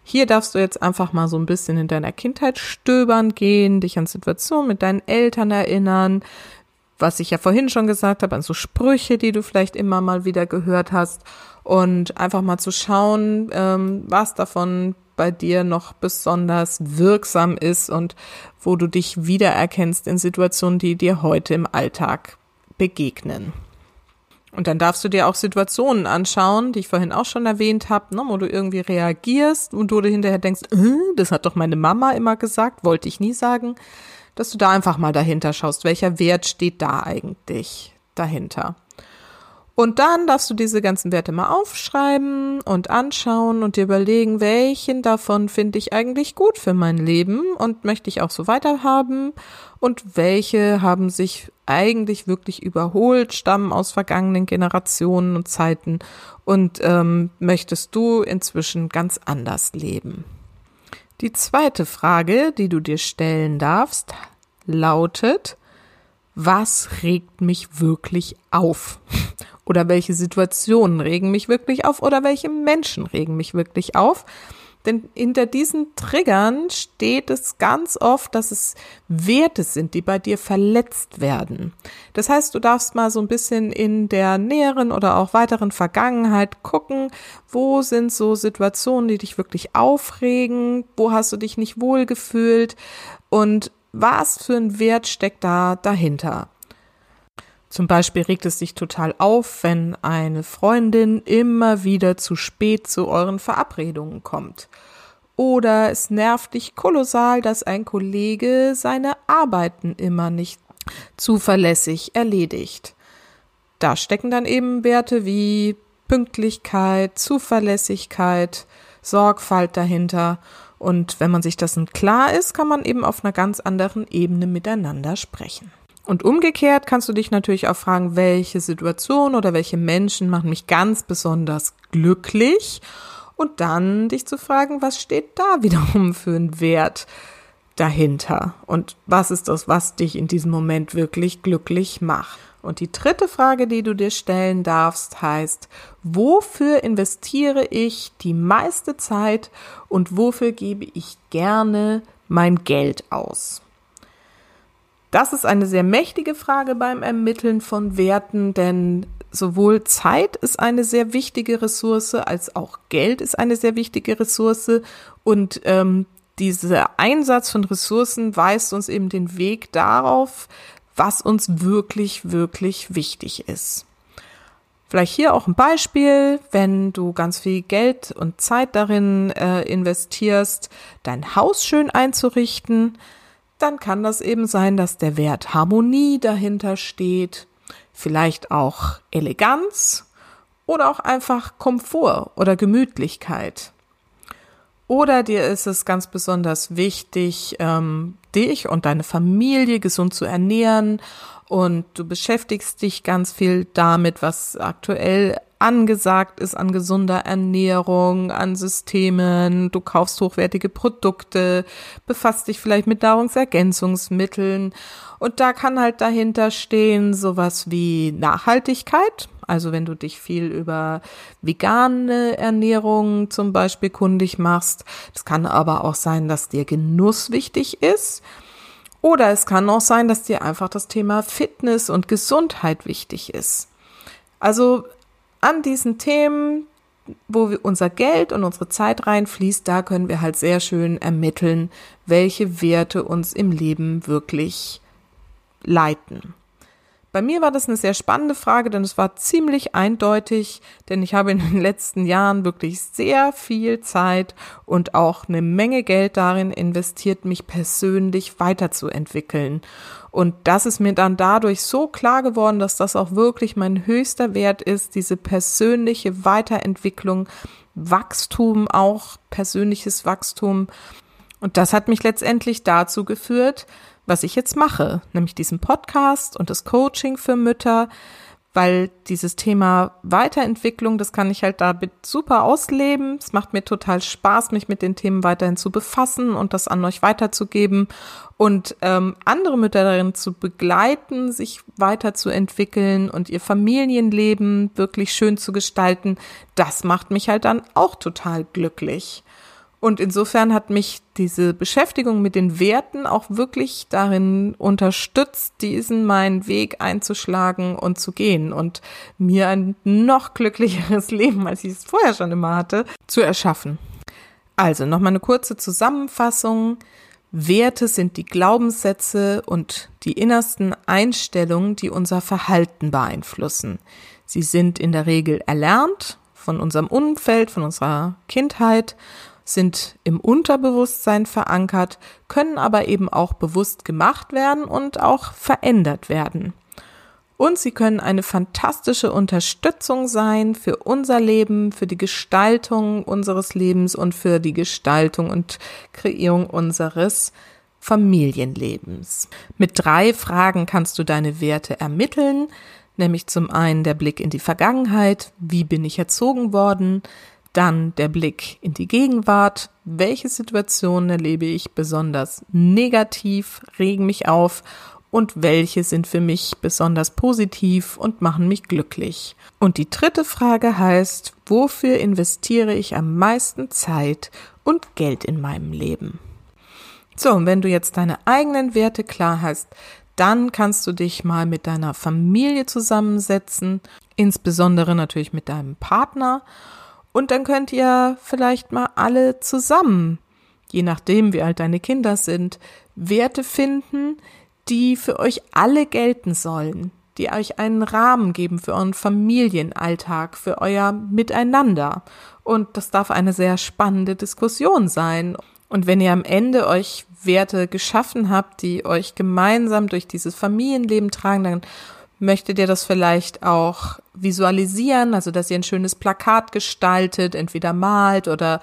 Hier 0.08 0.28
darfst 0.28 0.54
du 0.54 0.60
jetzt 0.60 0.84
einfach 0.84 1.14
mal 1.14 1.28
so 1.28 1.36
ein 1.36 1.48
bisschen 1.48 1.78
in 1.78 1.88
deiner 1.88 2.12
Kindheit 2.12 2.60
stöbern 2.60 3.34
gehen, 3.34 3.82
dich 3.82 3.98
an 3.98 4.06
Situationen 4.06 4.68
mit 4.68 4.84
deinen 4.84 5.02
Eltern 5.08 5.50
erinnern, 5.50 6.24
was 7.00 7.20
ich 7.20 7.32
ja 7.32 7.40
vorhin 7.40 7.70
schon 7.70 7.88
gesagt 7.88 8.22
habe, 8.22 8.36
an 8.36 8.44
so 8.44 8.54
Sprüche, 8.54 9.18
die 9.18 9.32
du 9.32 9.42
vielleicht 9.42 9.76
immer 9.76 10.02
mal 10.02 10.24
wieder 10.24 10.46
gehört 10.46 10.92
hast 10.92 11.24
und 11.64 12.18
einfach 12.18 12.44
mal 12.44 12.60
zu 12.60 12.72
schauen, 12.72 13.50
ähm, 13.52 14.04
was 14.08 14.36
davon 14.36 14.94
bei 15.16 15.32
dir 15.32 15.64
noch 15.64 15.94
besonders 15.94 16.78
wirksam 16.82 17.58
ist 17.58 17.90
und 17.90 18.16
wo 18.62 18.76
du 18.76 18.86
dich 18.86 19.26
wiedererkennst 19.26 20.06
in 20.08 20.20
Situationen, 20.20 20.78
die 20.78 20.96
dir 20.96 21.24
heute 21.24 21.56
im 21.56 21.68
Alltag 21.72 22.38
begegnen. 22.78 23.54
Und 24.56 24.68
dann 24.68 24.80
darfst 24.80 25.04
du 25.04 25.10
dir 25.10 25.28
auch 25.28 25.36
Situationen 25.36 26.08
anschauen, 26.08 26.72
die 26.72 26.80
ich 26.80 26.88
vorhin 26.88 27.12
auch 27.12 27.26
schon 27.26 27.46
erwähnt 27.46 27.90
habe, 27.90 28.16
ne, 28.16 28.24
wo 28.28 28.38
du 28.38 28.48
irgendwie 28.48 28.80
reagierst 28.80 29.74
und 29.74 29.92
du 29.92 30.02
hinterher 30.02 30.40
denkst, 30.40 30.62
äh, 30.72 30.96
das 31.16 31.32
hat 31.32 31.46
doch 31.46 31.56
meine 31.56 31.76
Mama 31.76 32.12
immer 32.12 32.36
gesagt, 32.36 32.84
wollte 32.84 33.08
ich 33.08 33.20
nie 33.20 33.34
sagen, 33.34 33.76
dass 34.36 34.50
du 34.50 34.58
da 34.58 34.72
einfach 34.72 34.98
mal 34.98 35.12
dahinter 35.12 35.54
schaust, 35.54 35.84
welcher 35.84 36.20
Wert 36.20 36.46
steht 36.46 36.82
da 36.82 37.02
eigentlich 37.02 37.96
dahinter. 38.16 38.76
Und 39.76 40.00
dann 40.00 40.26
darfst 40.26 40.50
du 40.50 40.54
diese 40.54 40.82
ganzen 40.82 41.12
Werte 41.12 41.34
mal 41.34 41.50
aufschreiben 41.50 42.62
und 42.62 42.90
anschauen 42.90 43.62
und 43.62 43.76
dir 43.76 43.84
überlegen, 43.84 44.40
welchen 44.40 45.02
davon 45.02 45.50
finde 45.50 45.78
ich 45.78 45.92
eigentlich 45.92 46.34
gut 46.34 46.58
für 46.58 46.74
mein 46.74 46.98
Leben 46.98 47.42
und 47.58 47.84
möchte 47.84 48.10
ich 48.10 48.22
auch 48.22 48.32
so 48.32 48.48
weiterhaben 48.48 49.34
und 49.82 50.16
welche 50.16 50.82
haben 50.82 51.10
sich 51.10 51.52
eigentlich 51.66 52.26
wirklich 52.26 52.64
überholt, 52.64 53.34
stammen 53.34 53.74
aus 53.74 53.92
vergangenen 53.92 54.46
Generationen 54.46 55.36
und 55.36 55.50
Zeiten 55.50 56.00
und 56.46 56.80
ähm, 56.82 57.32
möchtest 57.40 57.94
du 57.96 58.22
inzwischen 58.22 58.88
ganz 58.88 59.20
anders 59.26 59.74
leben. 59.74 60.24
Die 61.20 61.34
zweite 61.34 61.86
Frage, 61.86 62.54
die 62.58 62.70
du 62.70 62.80
dir 62.80 62.98
stellen 62.98 63.60
darfst, 63.60 64.14
lautet, 64.66 65.58
was 66.36 66.90
regt 67.02 67.42
mich 67.42 67.80
wirklich 67.80 68.36
auf? 68.52 69.00
Oder 69.66 69.88
welche 69.88 70.14
Situationen 70.14 71.00
regen 71.00 71.32
mich 71.32 71.50
wirklich 71.50 71.86
auf? 71.86 72.04
Oder 72.04 72.24
welche 72.24 72.50
Menschen 72.50 73.08
regen 73.08 73.36
mich 73.36 73.54
wirklich 73.54 73.96
auf? 73.96 74.26
Denn 74.86 75.10
hinter 75.16 75.48
diesen 75.48 75.96
Triggern 75.96 76.70
steht 76.70 77.30
es 77.30 77.58
ganz 77.58 77.98
oft, 78.00 78.36
dass 78.36 78.52
es 78.52 78.76
Werte 79.08 79.64
sind, 79.64 79.94
die 79.94 80.02
bei 80.02 80.20
dir 80.20 80.38
verletzt 80.38 81.20
werden. 81.20 81.74
Das 82.14 82.30
heißt, 82.30 82.54
du 82.54 82.60
darfst 82.60 82.94
mal 82.94 83.10
so 83.10 83.20
ein 83.20 83.28
bisschen 83.28 83.72
in 83.72 84.10
der 84.10 84.38
näheren 84.38 84.92
oder 84.92 85.18
auch 85.18 85.34
weiteren 85.34 85.72
Vergangenheit 85.72 86.62
gucken, 86.62 87.10
wo 87.50 87.82
sind 87.82 88.12
so 88.12 88.36
Situationen, 88.36 89.08
die 89.08 89.18
dich 89.18 89.38
wirklich 89.38 89.76
aufregen, 89.76 90.86
wo 90.96 91.12
hast 91.12 91.32
du 91.32 91.38
dich 91.38 91.58
nicht 91.58 91.82
wohlgefühlt 91.82 92.76
und 93.30 93.72
was 93.96 94.44
für 94.44 94.56
ein 94.56 94.78
Wert 94.80 95.08
steckt 95.08 95.44
da 95.44 95.76
dahinter? 95.76 96.50
Zum 97.70 97.88
Beispiel 97.88 98.24
regt 98.24 98.46
es 98.46 98.60
dich 98.60 98.76
total 98.76 99.16
auf, 99.18 99.64
wenn 99.64 99.96
eine 100.02 100.44
Freundin 100.44 101.22
immer 101.24 101.84
wieder 101.84 102.18
zu 102.18 102.36
spät 102.36 102.88
zu 102.88 103.08
euren 103.08 103.40
Verabredungen 103.40 104.24
kommt. 104.24 104.70
Oder 105.36 105.92
es 105.92 106.10
nervt 106.10 106.54
dich 106.54 106.76
kolossal, 106.76 107.42
dass 107.42 107.64
ein 107.64 107.84
Kollege 107.84 108.74
seine 108.76 109.14
Arbeiten 109.28 109.96
immer 109.98 110.30
nicht 110.30 110.60
zuverlässig 111.18 112.16
erledigt. 112.16 112.96
Da 113.80 113.96
stecken 113.96 114.32
dann 114.32 114.46
eben 114.46 114.84
Werte 114.84 115.26
wie 115.26 115.76
Pünktlichkeit, 116.08 117.18
Zuverlässigkeit, 117.18 118.68
Sorgfalt 119.02 119.76
dahinter 119.76 120.40
und 120.78 121.20
wenn 121.20 121.32
man 121.32 121.42
sich 121.42 121.58
dessen 121.58 121.88
klar 121.88 122.34
ist, 122.34 122.54
kann 122.54 122.68
man 122.68 122.84
eben 122.84 123.06
auf 123.06 123.24
einer 123.24 123.32
ganz 123.32 123.60
anderen 123.60 124.06
Ebene 124.10 124.48
miteinander 124.48 125.16
sprechen. 125.16 125.72
Und 126.06 126.24
umgekehrt 126.24 126.86
kannst 126.86 127.10
du 127.10 127.14
dich 127.14 127.32
natürlich 127.32 127.68
auch 127.68 127.76
fragen, 127.76 128.16
welche 128.16 128.62
Situation 128.62 129.34
oder 129.34 129.54
welche 129.54 129.78
Menschen 129.78 130.30
machen 130.30 130.50
mich 130.50 130.68
ganz 130.68 131.04
besonders 131.04 131.74
glücklich? 131.92 132.82
Und 133.38 133.60
dann 133.60 134.08
dich 134.08 134.26
zu 134.26 134.38
fragen, 134.38 134.82
was 134.82 135.02
steht 135.02 135.38
da 135.38 135.62
wiederum 135.62 136.14
für 136.14 136.36
einen 136.36 136.60
Wert 136.62 137.08
dahinter? 137.76 138.54
Und 138.66 138.96
was 139.08 139.32
ist 139.32 139.48
das, 139.48 139.68
was 139.68 139.96
dich 139.96 140.16
in 140.16 140.28
diesem 140.28 140.52
Moment 140.52 140.96
wirklich 140.96 141.42
glücklich 141.42 142.02
macht? 142.02 142.40
Und 142.66 142.80
die 142.80 142.92
dritte 142.92 143.28
Frage, 143.28 143.68
die 143.68 143.84
du 143.84 143.94
dir 143.94 144.12
stellen 144.12 144.64
darfst, 144.64 145.22
heißt, 145.22 145.70
wofür 146.04 146.84
investiere 146.84 147.66
ich 147.66 148.12
die 148.22 148.34
meiste 148.34 148.98
Zeit 148.98 149.52
und 149.88 150.18
wofür 150.18 150.52
gebe 150.52 150.86
ich 150.94 151.18
gerne 151.30 152.02
mein 152.28 152.64
Geld 152.64 153.04
aus? 153.12 153.62
Das 155.12 155.32
ist 155.32 155.46
eine 155.46 155.66
sehr 155.66 155.84
mächtige 155.84 156.36
Frage 156.36 156.76
beim 156.76 157.02
Ermitteln 157.02 157.62
von 157.62 157.96
Werten, 157.96 158.54
denn 158.54 159.06
sowohl 159.32 159.84
Zeit 159.84 160.36
ist 160.36 160.60
eine 160.60 160.84
sehr 160.84 161.14
wichtige 161.14 161.62
Ressource, 161.62 162.16
als 162.16 162.56
auch 162.56 162.80
Geld 162.90 163.22
ist 163.22 163.38
eine 163.38 163.56
sehr 163.56 163.76
wichtige 163.76 164.20
Ressource. 164.20 164.82
Und 165.24 165.62
ähm, 165.64 166.06
dieser 166.40 167.00
Einsatz 167.00 167.50
von 167.50 167.64
Ressourcen 167.64 168.36
weist 168.36 168.74
uns 168.74 168.90
eben 168.90 169.10
den 169.10 169.38
Weg 169.38 169.72
darauf, 169.72 170.48
was 170.96 171.22
uns 171.22 171.62
wirklich, 171.62 172.32
wirklich 172.32 172.96
wichtig 172.96 173.48
ist. 173.48 173.86
Vielleicht 174.88 175.16
hier 175.16 175.34
auch 175.34 175.48
ein 175.48 175.56
Beispiel, 175.56 176.40
wenn 176.52 176.94
du 176.94 177.12
ganz 177.12 177.40
viel 177.40 177.64
Geld 177.64 178.12
und 178.12 178.40
Zeit 178.40 178.76
darin 178.76 179.32
äh, 179.32 179.64
investierst, 179.64 180.70
dein 181.04 181.36
Haus 181.36 181.66
schön 181.66 181.90
einzurichten, 181.90 182.98
dann 183.58 183.80
kann 183.80 184.04
das 184.04 184.22
eben 184.22 184.48
sein, 184.48 184.78
dass 184.78 184.98
der 184.98 185.18
Wert 185.18 185.54
Harmonie 185.54 186.20
dahinter 186.20 186.78
steht, 186.78 187.48
vielleicht 187.94 188.52
auch 188.52 189.00
Eleganz 189.12 190.06
oder 190.66 190.90
auch 190.90 191.00
einfach 191.00 191.58
Komfort 191.58 192.32
oder 192.36 192.56
Gemütlichkeit. 192.56 193.72
Oder 194.88 195.24
dir 195.24 195.46
ist 195.48 195.66
es 195.66 195.86
ganz 195.86 196.08
besonders 196.08 196.76
wichtig, 196.76 197.56
ähm, 197.60 198.18
dich 198.36 198.70
und 198.70 198.86
deine 198.86 199.04
Familie 199.04 199.80
gesund 199.80 200.14
zu 200.14 200.26
ernähren 200.26 201.02
und 201.48 201.86
du 201.94 202.06
beschäftigst 202.06 202.82
dich 202.82 203.04
ganz 203.04 203.32
viel 203.32 203.66
damit, 203.74 204.22
was 204.22 204.58
aktuell 204.58 205.38
angesagt 205.58 206.40
ist 206.40 206.56
an 206.56 206.72
gesunder 206.72 207.20
Ernährung, 207.20 208.32
an 208.32 208.56
Systemen, 208.56 209.72
du 209.72 209.80
kaufst 209.80 210.20
hochwertige 210.22 210.70
Produkte, 210.70 211.66
befasst 212.06 212.48
dich 212.48 212.60
vielleicht 212.60 212.88
mit 212.88 213.02
Nahrungsergänzungsmitteln. 213.02 214.74
Und 215.18 215.40
da 215.40 215.54
kann 215.54 215.80
halt 215.80 216.02
dahinter 216.02 216.52
stehen 216.52 217.14
sowas 217.14 217.72
wie 217.72 218.12
Nachhaltigkeit, 218.12 219.30
also 219.48 219.72
wenn 219.72 219.86
du 219.86 219.96
dich 219.96 220.20
viel 220.20 220.46
über 220.46 221.02
vegane 221.42 222.38
Ernährung 222.38 223.30
zum 223.30 223.54
Beispiel 223.54 223.90
kundig 223.90 224.40
machst. 224.40 224.86
Es 225.14 225.26
kann 225.26 225.46
aber 225.46 225.84
auch 225.84 225.96
sein, 225.96 226.28
dass 226.28 226.50
dir 226.50 226.66
Genuss 226.66 227.32
wichtig 227.32 227.82
ist. 227.82 228.24
Oder 229.02 229.30
es 229.30 229.46
kann 229.46 229.70
auch 229.70 229.82
sein, 229.82 230.08
dass 230.08 230.24
dir 230.24 230.42
einfach 230.42 230.68
das 230.68 230.88
Thema 230.88 231.22
Fitness 231.22 231.92
und 231.92 232.08
Gesundheit 232.08 232.88
wichtig 232.88 233.34
ist. 233.34 233.68
Also 234.40 234.86
an 235.42 235.62
diesen 235.62 236.00
Themen, 236.00 236.66
wo 237.28 237.56
unser 237.62 237.92
Geld 237.92 238.32
und 238.32 238.44
unsere 238.44 238.68
Zeit 238.68 239.06
reinfließt, 239.06 239.68
da 239.68 239.84
können 239.84 240.10
wir 240.10 240.22
halt 240.22 240.38
sehr 240.38 240.60
schön 240.60 241.00
ermitteln, 241.00 241.70
welche 242.08 242.64
Werte 242.64 243.04
uns 243.04 243.34
im 243.34 243.52
Leben 243.52 244.08
wirklich 244.08 244.82
leiten. 245.64 246.34
Bei 247.16 247.22
mir 247.22 247.42
war 247.42 247.52
das 247.52 247.70
eine 247.70 247.78
sehr 247.78 247.94
spannende 247.94 248.36
Frage, 248.36 248.70
denn 248.70 248.84
es 248.84 248.98
war 248.98 249.16
ziemlich 249.16 249.74
eindeutig, 249.74 250.62
denn 250.90 251.02
ich 251.02 251.14
habe 251.14 251.32
in 251.32 251.40
den 251.40 251.62
letzten 251.62 252.06
Jahren 252.06 252.44
wirklich 252.44 252.82
sehr 252.82 253.32
viel 253.32 253.80
Zeit 253.80 254.36
und 254.66 254.96
auch 254.96 255.30
eine 255.30 255.42
Menge 255.42 255.84
Geld 255.84 256.18
darin 256.18 256.52
investiert, 256.52 257.24
mich 257.24 257.48
persönlich 257.48 258.42
weiterzuentwickeln. 258.42 259.62
Und 260.12 260.36
das 260.44 260.66
ist 260.66 260.82
mir 260.82 260.92
dann 260.92 261.16
dadurch 261.16 261.62
so 261.62 261.88
klar 261.88 262.22
geworden, 262.22 262.60
dass 262.60 262.76
das 262.76 262.98
auch 262.98 263.12
wirklich 263.12 263.56
mein 263.56 263.88
höchster 263.88 264.34
Wert 264.34 264.62
ist, 264.62 264.94
diese 264.96 265.16
persönliche 265.16 266.26
Weiterentwicklung, 266.26 267.30
Wachstum, 267.76 268.68
auch 268.68 269.16
persönliches 269.30 270.06
Wachstum. 270.06 270.68
Und 271.40 271.56
das 271.56 271.72
hat 271.72 271.88
mich 271.88 272.04
letztendlich 272.04 272.64
dazu 272.64 273.06
geführt, 273.06 273.68
was 274.06 274.24
ich 274.24 274.36
jetzt 274.36 274.56
mache, 274.56 275.02
nämlich 275.14 275.36
diesen 275.36 275.60
Podcast 275.60 276.38
und 276.38 276.50
das 276.50 276.64
Coaching 276.64 277.18
für 277.18 277.36
Mütter, 277.36 277.90
weil 278.56 278.90
dieses 279.08 279.36
Thema 279.36 279.96
Weiterentwicklung, 280.02 280.98
das 280.98 281.12
kann 281.12 281.30
ich 281.30 281.44
halt 281.44 281.60
da 281.60 281.78
super 282.04 282.44
ausleben. 282.44 283.18
Es 283.20 283.34
macht 283.34 283.52
mir 283.52 283.66
total 283.66 284.02
Spaß, 284.02 284.52
mich 284.52 284.70
mit 284.70 284.82
den 284.82 284.96
Themen 284.96 285.26
weiterhin 285.26 285.58
zu 285.58 285.72
befassen 285.72 286.34
und 286.34 286.54
das 286.54 286.70
an 286.70 286.86
euch 286.86 287.02
weiterzugeben 287.02 287.90
und 288.38 288.78
ähm, 288.82 289.18
andere 289.26 289.58
Mütter 289.58 289.84
darin 289.84 290.14
zu 290.14 290.32
begleiten, 290.32 291.34
sich 291.34 291.64
weiterzuentwickeln 291.76 293.10
und 293.10 293.30
ihr 293.30 293.42
Familienleben 293.42 294.72
wirklich 294.76 295.12
schön 295.14 295.36
zu 295.36 295.52
gestalten. 295.52 296.18
Das 296.56 296.86
macht 296.86 297.12
mich 297.12 297.28
halt 297.28 297.44
dann 297.44 297.62
auch 297.74 297.96
total 297.96 298.46
glücklich. 298.46 299.25
Und 299.86 300.00
insofern 300.00 300.52
hat 300.52 300.72
mich 300.72 301.04
diese 301.16 301.54
Beschäftigung 301.54 302.24
mit 302.24 302.34
den 302.34 302.60
Werten 302.60 303.06
auch 303.06 303.26
wirklich 303.30 303.86
darin 303.88 304.56
unterstützt, 304.58 305.54
diesen 305.62 306.06
meinen 306.06 306.48
Weg 306.48 306.78
einzuschlagen 306.82 307.76
und 307.76 308.00
zu 308.00 308.12
gehen 308.12 308.52
und 308.52 308.82
mir 309.20 309.48
ein 309.48 309.76
noch 309.84 310.34
glücklicheres 310.34 311.12
Leben, 311.12 311.46
als 311.46 311.64
ich 311.64 311.74
es 311.74 311.84
vorher 311.84 312.16
schon 312.16 312.32
immer 312.32 312.56
hatte, 312.56 312.86
zu 313.06 313.22
erschaffen. 313.22 313.78
Also 314.56 314.88
nochmal 314.88 315.12
eine 315.12 315.20
kurze 315.20 315.56
Zusammenfassung. 315.56 316.78
Werte 317.32 317.88
sind 317.88 318.18
die 318.18 318.26
Glaubenssätze 318.26 319.44
und 319.46 319.92
die 320.02 320.14
innersten 320.14 320.76
Einstellungen, 320.88 321.76
die 321.76 321.92
unser 321.92 322.22
Verhalten 322.22 322.90
beeinflussen. 322.90 323.78
Sie 324.26 324.42
sind 324.42 324.80
in 324.80 324.92
der 324.92 325.06
Regel 325.06 325.44
erlernt 325.46 326.18
von 326.34 326.60
unserem 326.60 326.88
Umfeld, 326.88 327.52
von 327.52 327.62
unserer 327.62 328.16
Kindheit 328.28 328.96
sind 329.46 329.96
im 330.04 330.20
Unterbewusstsein 330.20 331.26
verankert, 331.26 332.00
können 332.28 332.58
aber 332.58 332.88
eben 332.88 333.08
auch 333.08 333.34
bewusst 333.34 333.86
gemacht 333.86 334.34
werden 334.34 334.66
und 334.66 335.00
auch 335.00 335.34
verändert 335.34 336.10
werden. 336.10 336.54
Und 337.38 337.58
sie 337.58 337.72
können 337.72 338.00
eine 338.00 338.24
fantastische 338.24 339.12
Unterstützung 339.12 340.08
sein 340.08 340.56
für 340.56 340.78
unser 340.78 341.20
Leben, 341.20 341.72
für 341.72 341.86
die 341.86 341.98
Gestaltung 341.98 343.04
unseres 343.04 343.54
Lebens 343.54 343.94
und 343.94 344.16
für 344.16 344.40
die 344.40 344.54
Gestaltung 344.54 345.30
und 345.30 345.60
Kreierung 345.92 346.48
unseres 346.48 347.34
Familienlebens. 347.80 349.28
Mit 349.58 349.72
drei 349.76 350.14
Fragen 350.14 350.66
kannst 350.66 350.98
du 350.98 351.04
deine 351.04 351.42
Werte 351.42 351.80
ermitteln, 351.80 352.48
nämlich 352.98 353.28
zum 353.28 353.52
einen 353.52 353.84
der 353.84 353.94
Blick 353.96 354.22
in 354.22 354.30
die 354.30 354.40
Vergangenheit, 354.40 355.34
wie 355.38 355.66
bin 355.66 355.84
ich 355.84 356.00
erzogen 356.00 356.54
worden, 356.54 357.04
dann 357.56 357.96
der 357.96 358.08
Blick 358.08 358.58
in 358.62 358.74
die 358.74 358.88
Gegenwart. 358.88 359.70
Welche 359.84 360.30
Situationen 360.30 361.10
erlebe 361.10 361.46
ich 361.46 361.72
besonders 361.72 362.46
negativ, 362.52 363.62
regen 363.80 364.06
mich 364.06 364.28
auf 364.28 364.64
und 365.12 365.32
welche 365.36 365.84
sind 365.84 366.08
für 366.08 366.20
mich 366.20 366.58
besonders 366.62 367.12
positiv 367.12 367.98
und 367.98 368.22
machen 368.22 368.48
mich 368.48 368.64
glücklich. 368.64 369.36
Und 369.60 369.78
die 369.78 369.90
dritte 369.90 370.26
Frage 370.26 370.78
heißt, 370.78 371.34
wofür 371.46 371.98
investiere 371.98 372.74
ich 372.74 372.96
am 372.96 373.16
meisten 373.18 373.72
Zeit 373.72 374.30
und 374.64 374.96
Geld 374.96 375.24
in 375.24 375.40
meinem 375.40 375.72
Leben? 375.72 376.20
So, 377.16 377.32
und 377.32 377.46
wenn 377.46 377.62
du 377.62 377.70
jetzt 377.70 377.96
deine 377.96 378.18
eigenen 378.28 378.76
Werte 378.76 379.06
klar 379.06 379.42
hast, 379.42 379.70
dann 380.18 380.52
kannst 380.52 380.86
du 380.88 380.92
dich 380.92 381.24
mal 381.24 381.46
mit 381.46 381.66
deiner 381.68 381.94
Familie 381.94 382.66
zusammensetzen, 382.66 383.82
insbesondere 384.18 384.96
natürlich 384.96 385.32
mit 385.32 385.48
deinem 385.48 385.78
Partner 385.78 386.42
und 387.16 387.32
dann 387.32 387.46
könnt 387.46 387.72
ihr 387.72 388.18
vielleicht 388.22 388.74
mal 388.74 388.90
alle 388.96 389.40
zusammen, 389.40 390.20
je 390.70 390.84
nachdem 390.84 391.32
wie 391.32 391.42
alt 391.42 391.62
deine 391.62 391.80
Kinder 391.80 392.18
sind, 392.18 392.60
Werte 392.98 393.46
finden, 393.46 394.18
die 394.68 394.98
für 394.98 395.18
euch 395.18 395.42
alle 395.54 395.86
gelten 395.86 396.34
sollen, 396.34 396.92
die 397.18 397.32
euch 397.32 397.58
einen 397.58 397.84
Rahmen 397.84 398.34
geben 398.34 398.60
für 398.60 398.74
euren 398.74 398.94
Familienalltag, 398.94 400.36
für 400.36 400.58
euer 400.58 400.92
Miteinander. 400.92 402.04
Und 402.44 402.76
das 402.76 402.92
darf 402.92 403.12
eine 403.12 403.32
sehr 403.32 403.56
spannende 403.56 404.18
Diskussion 404.18 404.90
sein. 404.90 405.38
Und 405.70 405.88
wenn 405.88 406.02
ihr 406.02 406.12
am 406.12 406.26
Ende 406.26 406.68
euch 406.68 407.06
Werte 407.24 407.70
geschaffen 407.70 408.30
habt, 408.30 408.62
die 408.62 408.86
euch 408.86 409.16
gemeinsam 409.16 409.88
durch 409.88 410.06
dieses 410.06 410.36
Familienleben 410.36 411.12
tragen, 411.12 411.46
dann 411.46 411.62
möchtet 412.20 412.60
ihr 412.60 412.68
das 412.68 412.84
vielleicht 412.84 413.44
auch 413.44 414.00
visualisieren, 414.14 415.14
also 415.14 415.32
dass 415.32 415.52
ihr 415.52 415.60
ein 415.60 415.64
schönes 415.64 415.96
Plakat 415.96 416.52
gestaltet, 416.52 417.36
entweder 417.36 417.74
malt 417.74 418.28
oder 418.28 418.62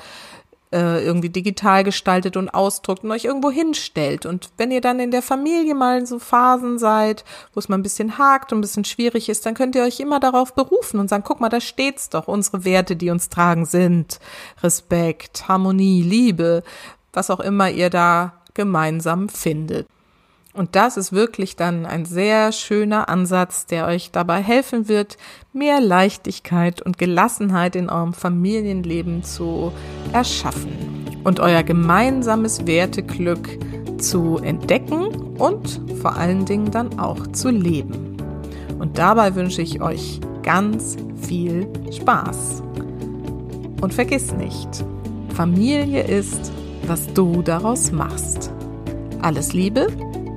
äh, 0.73 1.05
irgendwie 1.05 1.29
digital 1.29 1.85
gestaltet 1.85 2.37
und 2.37 2.49
ausdruckt 2.49 3.05
und 3.05 3.11
euch 3.11 3.27
irgendwo 3.27 3.51
hinstellt. 3.51 4.25
Und 4.25 4.51
wenn 4.57 4.71
ihr 4.71 4.81
dann 4.81 5.01
in 5.01 5.11
der 5.11 5.23
Familie 5.23 5.75
mal 5.75 5.99
in 5.99 6.07
so 6.07 6.19
Phasen 6.19 6.79
seid, 6.79 7.25
wo 7.53 7.61
es 7.61 7.69
mal 7.69 7.77
ein 7.77 7.83
bisschen 7.83 8.17
hakt 8.17 8.53
und 8.53 8.59
ein 8.59 8.63
bisschen 8.63 8.85
schwierig 8.85 9.29
ist, 9.29 9.45
dann 9.45 9.55
könnt 9.55 9.77
ihr 9.77 9.83
euch 9.83 10.01
immer 10.01 10.19
darauf 10.19 10.55
berufen 10.55 10.99
und 10.99 11.09
sagen, 11.09 11.25
guck 11.27 11.41
mal, 11.41 11.51
da 11.51 11.61
steht's 11.61 12.09
doch, 12.09 12.27
unsere 12.27 12.65
Werte, 12.65 12.97
die 12.97 13.11
uns 13.11 13.29
tragen, 13.29 13.67
sind 13.67 14.19
Respekt, 14.63 15.47
Harmonie, 15.49 16.03
Liebe, 16.03 16.63
was 17.13 17.31
auch 17.31 17.41
immer 17.41 17.71
ihr 17.71 17.91
da 17.91 18.33
gemeinsam 18.55 19.29
findet. 19.29 19.87
Und 20.55 20.77
das 20.77 20.99
ist 20.99 21.13
wirklich 21.13 21.57
dann 21.57 21.87
ein 21.87 22.05
sehr 22.05 22.53
schöner 22.53 23.09
Ansatz, 23.09 23.65
der 23.65 23.87
euch 23.87 24.11
dabei 24.11 24.43
helfen 24.43 24.87
wird, 24.87 25.17
mehr 25.55 25.81
Leichtigkeit 25.81 26.83
und 26.83 26.99
Gelassenheit 26.99 27.75
in 27.75 27.89
eurem 27.89 28.13
Familienleben 28.13 29.23
zu 29.23 29.73
erschaffen 30.13 31.07
und 31.25 31.41
euer 31.41 31.63
gemeinsames 31.63 32.67
Werteglück 32.67 33.59
zu 33.99 34.39
entdecken 34.39 35.07
und 35.39 35.81
vor 36.03 36.17
allen 36.17 36.45
Dingen 36.45 36.71
dann 36.71 36.99
auch 36.99 37.27
zu 37.29 37.49
leben. 37.49 38.17
Und 38.79 38.99
dabei 38.99 39.35
wünsche 39.35 39.63
ich 39.63 39.81
euch 39.81 40.21
ganz 40.43 40.97
viel 41.23 41.67
Spaß. 41.91 42.63
Und 43.81 43.95
vergiss 43.95 44.33
nicht, 44.33 44.85
Familie 45.35 46.03
ist, 46.03 46.53
was 46.87 47.07
du 47.15 47.41
daraus 47.43 47.91
machst. 47.91 48.53
Alles 49.23 49.53
Liebe, 49.53 49.87